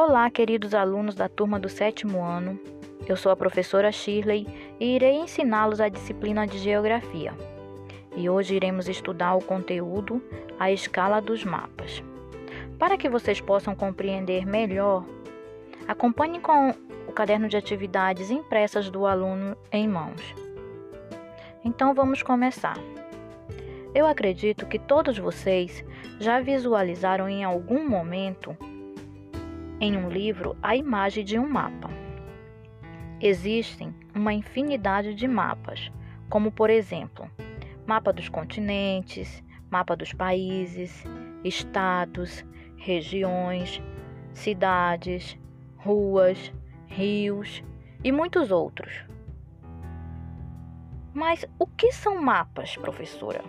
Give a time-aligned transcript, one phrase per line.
[0.00, 2.56] Olá, queridos alunos da turma do sétimo ano.
[3.08, 4.46] Eu sou a professora Shirley
[4.78, 7.34] e irei ensiná-los a disciplina de Geografia.
[8.14, 10.22] E hoje iremos estudar o conteúdo
[10.56, 12.00] A Escala dos Mapas.
[12.78, 15.04] Para que vocês possam compreender melhor,
[15.88, 16.72] acompanhe com
[17.08, 20.22] o caderno de atividades impressas do aluno em mãos.
[21.64, 22.78] Então vamos começar.
[23.92, 25.84] Eu acredito que todos vocês
[26.20, 28.56] já visualizaram em algum momento
[29.80, 31.88] em um livro a imagem de um mapa.
[33.20, 35.90] Existem uma infinidade de mapas,
[36.28, 37.30] como por exemplo,
[37.86, 41.04] mapa dos continentes, mapa dos países,
[41.44, 42.44] estados,
[42.76, 43.82] regiões,
[44.32, 45.38] cidades,
[45.76, 46.52] ruas,
[46.86, 47.62] rios
[48.02, 49.04] e muitos outros.
[51.12, 53.42] Mas o que são mapas, professora?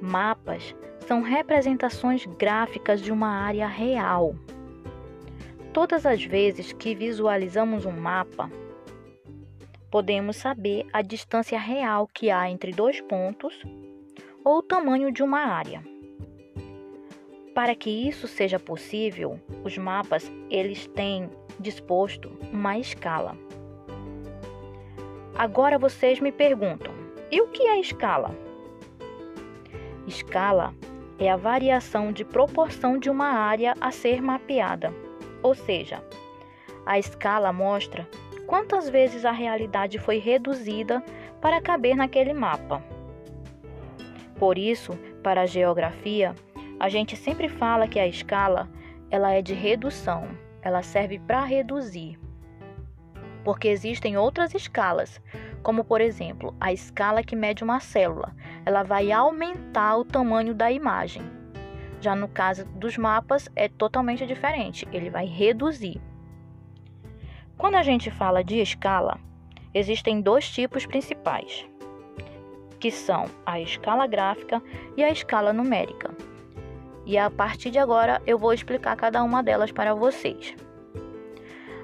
[0.00, 0.74] Mapas
[1.06, 4.34] são representações gráficas de uma área real.
[5.76, 8.50] Todas as vezes que visualizamos um mapa,
[9.90, 13.62] podemos saber a distância real que há entre dois pontos
[14.42, 15.84] ou o tamanho de uma área.
[17.54, 21.28] Para que isso seja possível, os mapas eles têm
[21.60, 23.36] disposto uma escala.
[25.34, 26.94] Agora vocês me perguntam:
[27.30, 28.34] e o que é escala?
[30.06, 30.74] Escala
[31.18, 34.90] é a variação de proporção de uma área a ser mapeada,
[35.46, 36.02] ou seja,
[36.84, 38.08] a escala mostra
[38.48, 41.00] quantas vezes a realidade foi reduzida
[41.40, 42.82] para caber naquele mapa.
[44.36, 46.34] Por isso, para a geografia,
[46.80, 48.68] a gente sempre fala que a escala
[49.08, 50.26] ela é de redução,
[50.62, 52.18] ela serve para reduzir.
[53.44, 55.20] Porque existem outras escalas,
[55.62, 60.72] como por exemplo, a escala que mede uma célula, ela vai aumentar o tamanho da
[60.72, 61.35] imagem.
[62.00, 66.00] Já no caso dos mapas é totalmente diferente, ele vai reduzir.
[67.56, 69.18] Quando a gente fala de escala,
[69.72, 71.66] existem dois tipos principais,
[72.78, 74.62] que são a escala gráfica
[74.96, 76.14] e a escala numérica.
[77.06, 80.54] E a partir de agora eu vou explicar cada uma delas para vocês.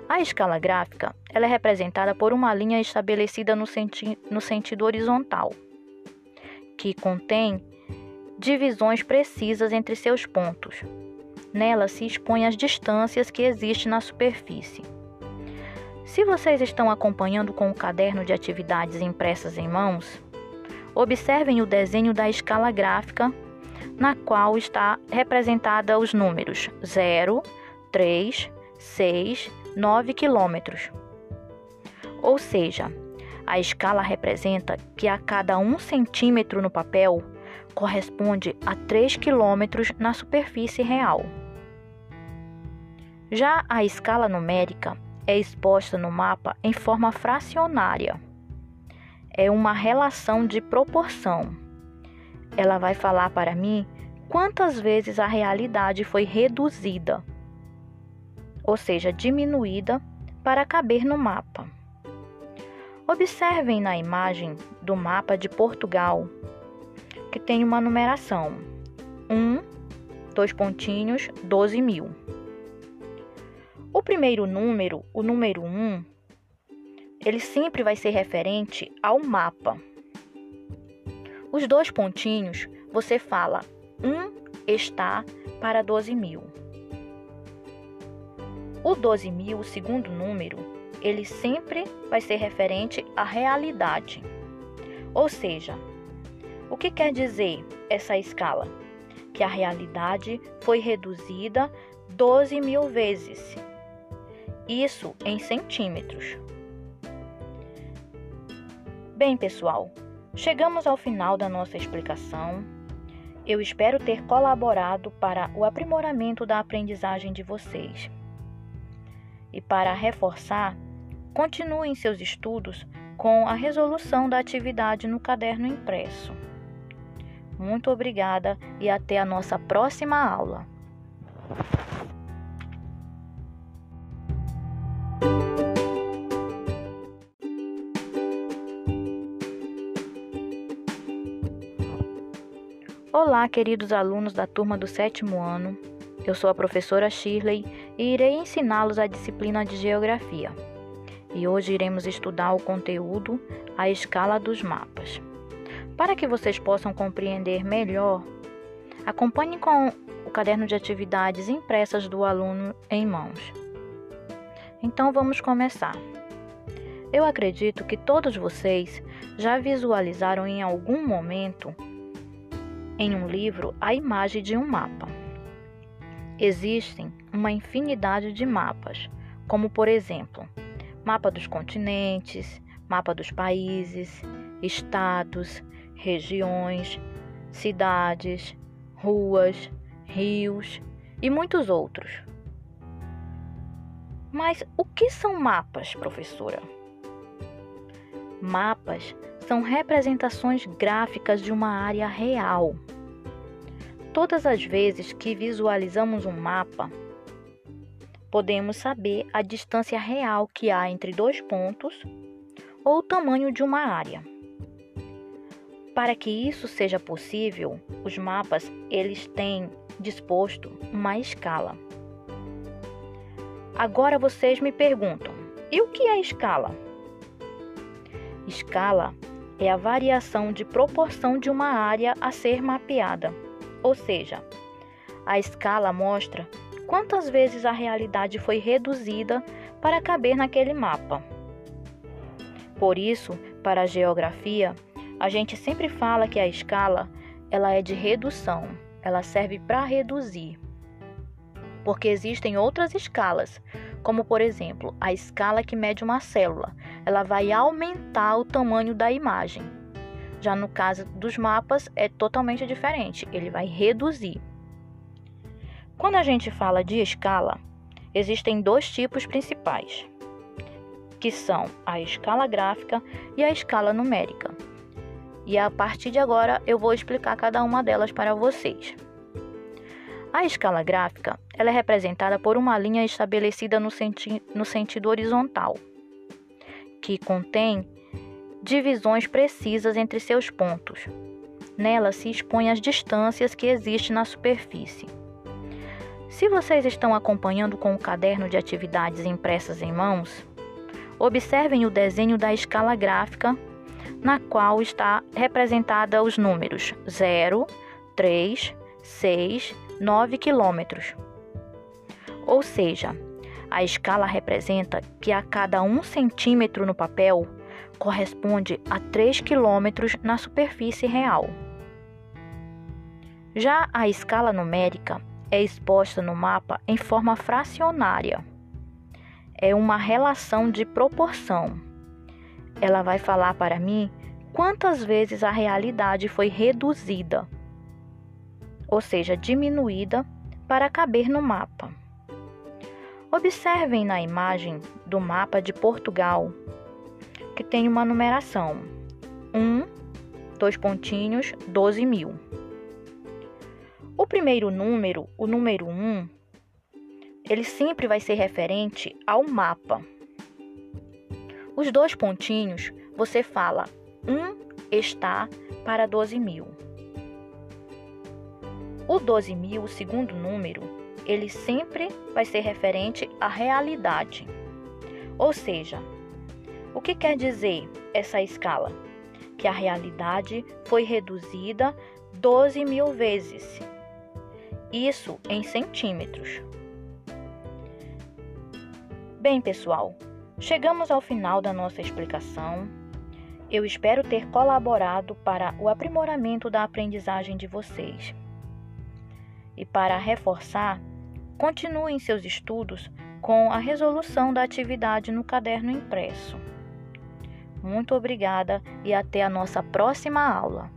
[0.08, 5.52] A escala gráfica ela é representada por uma linha estabelecida no, senti no sentido horizontal,
[6.76, 7.64] que contém
[8.42, 10.82] divisões precisas entre seus pontos.
[11.54, 14.82] Nela se expõe as distâncias que existem na superfície.
[16.04, 20.20] Se vocês estão acompanhando com o caderno de atividades impressas em mãos,
[20.92, 23.32] observem o desenho da escala gráfica,
[23.96, 27.42] na qual está representada os números 0,
[27.92, 30.90] 3, 6, 9 quilômetros.
[32.20, 32.92] Ou seja,
[33.46, 37.22] a escala representa que a cada um centímetro no papel
[37.72, 41.24] corresponde a 3 quilômetros na superfície real.
[43.30, 44.96] Já a escala numérica
[45.26, 48.20] é exposta no mapa em forma fracionária.
[49.34, 51.56] É uma relação de proporção.
[52.56, 53.86] Ela vai falar para mim
[54.28, 57.24] quantas vezes a realidade foi reduzida
[58.64, 60.00] ou seja, diminuída,
[60.42, 61.66] para caber no mapa.
[63.06, 66.28] Observem na imagem do mapa de Portugal
[67.32, 68.58] que tem uma numeração:
[69.28, 72.10] 1, dois pontinhos, 12 mil.
[73.92, 76.04] O primeiro número, o número 1,
[77.24, 79.76] ele sempre vai ser referente ao mapa.
[81.50, 83.60] Os dois pontinhos, você fala
[84.02, 85.24] 1 está
[85.60, 86.42] para 12 mil.
[88.84, 90.58] O 12.000, o segundo número,
[91.00, 94.22] ele sempre vai ser referente à realidade.
[95.14, 95.78] Ou seja,
[96.72, 98.66] o que quer dizer essa escala?
[99.34, 101.70] Que a realidade foi reduzida
[102.08, 103.54] 12 mil vezes.
[104.66, 106.38] Isso em centímetros.
[109.14, 109.92] Bem, pessoal,
[110.34, 112.64] chegamos ao final da nossa explicação.
[113.46, 118.10] Eu espero ter colaborado para o aprimoramento da aprendizagem de vocês.
[119.52, 120.74] E para reforçar,
[121.34, 122.86] continuem seus estudos
[123.18, 126.32] com a resolução da atividade no caderno impresso.
[127.62, 130.66] Muito obrigada e até a nossa próxima aula.
[143.12, 145.78] Olá, queridos alunos da turma do sétimo ano.
[146.26, 147.64] Eu sou a professora Shirley
[147.96, 150.50] e irei ensiná-los a disciplina de Geografia.
[151.32, 153.40] E hoje iremos estudar o conteúdo
[153.78, 155.22] A Escala dos Mapas.
[156.02, 158.24] Para que vocês possam compreender melhor,
[159.06, 159.86] Acompanhe com
[160.26, 163.38] o caderno de atividades impressas do aluno em mãos.
[164.82, 165.94] Então vamos começar.
[167.12, 169.00] Eu acredito que todos vocês
[169.38, 171.72] já visualizaram em algum momento
[172.98, 175.06] em um livro a imagem de um mapa.
[176.36, 179.08] Existem uma infinidade de mapas,
[179.46, 180.48] como por exemplo,
[181.04, 184.20] mapa dos continentes, mapa dos países,
[184.60, 185.62] estados,
[186.02, 187.00] regiões,
[187.52, 188.56] cidades,
[188.96, 189.70] ruas,
[190.04, 190.82] rios
[191.22, 192.10] e muitos outros.
[194.32, 196.60] Mas o que são mapas, professora?
[198.40, 199.14] Mapas
[199.46, 202.74] são representações gráficas de uma área real.
[204.12, 206.90] Todas as vezes que visualizamos um mapa,
[208.28, 212.02] podemos saber a distância real que há entre dois pontos
[212.84, 214.31] ou o tamanho de uma área.
[215.94, 219.68] Para que isso seja possível, os mapas eles têm
[220.00, 221.76] disposto uma escala.
[223.76, 225.32] Agora vocês me perguntam:
[225.70, 226.74] e o que é escala?
[228.46, 229.14] Escala
[229.58, 233.32] é a variação de proporção de uma área a ser mapeada,
[233.82, 234.42] ou seja,
[235.26, 236.48] a escala mostra
[236.86, 239.42] quantas vezes a realidade foi reduzida
[239.80, 241.22] para caber naquele mapa.
[242.78, 244.74] Por isso, para a geografia,
[245.22, 247.08] a gente sempre fala que a escala
[247.48, 248.68] ela é de redução,
[249.02, 250.58] ela serve para reduzir.
[251.84, 253.62] Porque existem outras escalas,
[254.02, 256.74] como por exemplo, a escala que mede uma célula,
[257.06, 259.62] ela vai aumentar o tamanho da imagem.
[260.40, 264.42] Já no caso dos mapas é totalmente diferente, ele vai reduzir.
[265.96, 267.60] Quando a gente fala de escala,
[268.12, 270.04] existem dois tipos principais,
[271.20, 273.00] que são a escala gráfica
[273.36, 274.52] e a escala numérica
[275.46, 278.94] e a partir de agora eu vou explicar cada uma delas para vocês.
[280.32, 285.76] A escala gráfica ela é representada por uma linha estabelecida no, senti no sentido horizontal,
[287.02, 287.86] que contém
[288.62, 291.06] divisões precisas entre seus pontos.
[291.76, 295.06] Nela se expõe as distâncias que existem na superfície.
[296.30, 300.46] Se vocês estão acompanhando com o caderno de atividades impressas em mãos,
[301.18, 303.56] observem o desenho da escala gráfica
[304.22, 307.66] na qual está representada os números 0,
[308.14, 311.16] 3, 6, 9 quilômetros.
[312.46, 313.16] Ou seja,
[313.70, 317.46] a escala representa que a cada 1 centímetro no papel
[317.98, 321.50] corresponde a 3 quilômetros na superfície real.
[323.54, 328.44] Já a escala numérica é exposta no mapa em forma fracionária.
[329.54, 331.91] É uma relação de proporção
[332.80, 334.10] ela vai falar para mim
[334.52, 337.48] quantas vezes a realidade foi reduzida,
[338.88, 340.26] ou seja, diminuída
[340.68, 341.90] para caber no mapa.
[343.30, 346.52] Observem na imagem do mapa de Portugal
[347.56, 348.82] que tem uma numeração:
[349.54, 349.82] 1,
[350.58, 352.34] dois pontinhos, 12 mil.
[354.16, 356.28] O primeiro número, o número 1,
[357.48, 360.02] ele sempre vai ser referente ao mapa.
[361.74, 363.84] Os dois pontinhos, você fala
[364.26, 364.56] um
[364.90, 365.48] está
[365.84, 366.66] para 12 mil.
[369.08, 370.82] O 12 mil, o segundo número,
[371.26, 374.46] ele sempre vai ser referente à realidade.
[375.38, 375.98] Ou seja,
[376.94, 378.92] o que quer dizer essa escala?
[379.56, 381.96] Que a realidade foi reduzida
[382.34, 383.80] 12 mil vezes.
[384.92, 386.60] Isso em centímetros.
[389.40, 390.14] Bem, pessoal,
[390.58, 392.88] Chegamos ao final da nossa explicação.
[393.70, 398.34] Eu espero ter colaborado para o aprimoramento da aprendizagem de vocês.
[399.76, 401.00] E para reforçar,
[401.58, 406.56] continuem seus estudos com a resolução da atividade no caderno impresso.
[407.82, 410.90] Muito obrigada e até a nossa próxima aula.